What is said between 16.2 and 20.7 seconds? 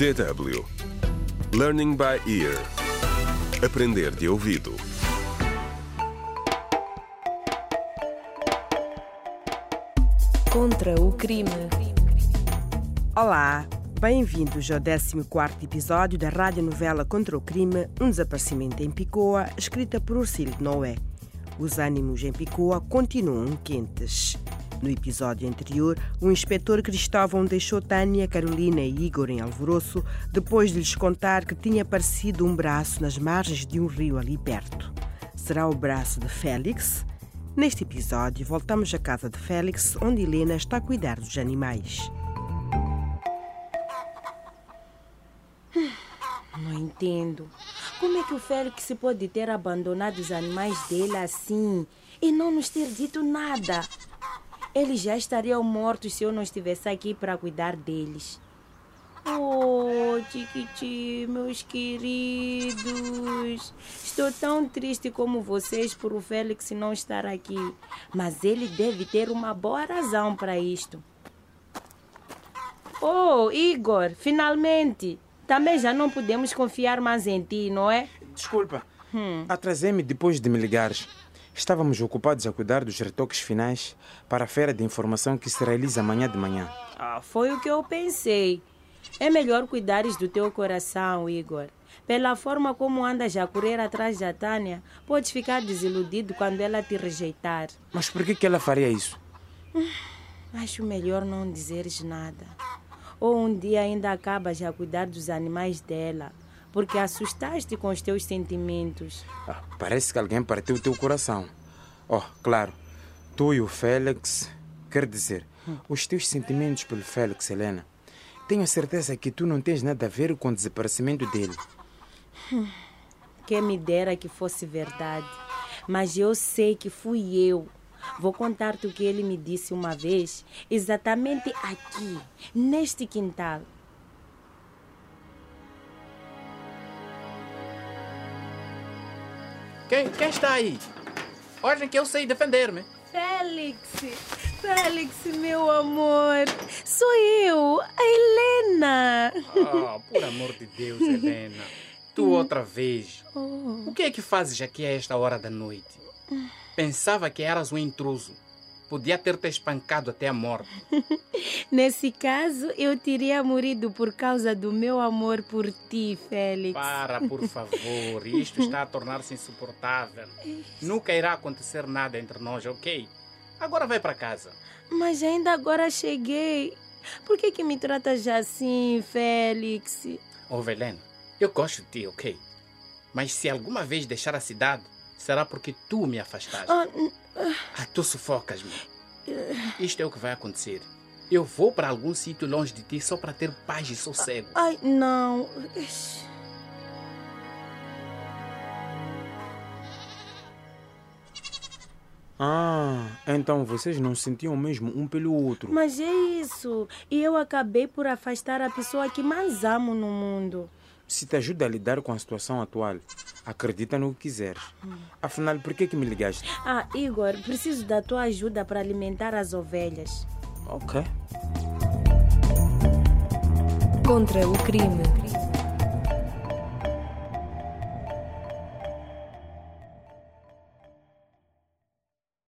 radionovela Contra o Crime, um desaparecimento em Picoa, escrita por Ursílio de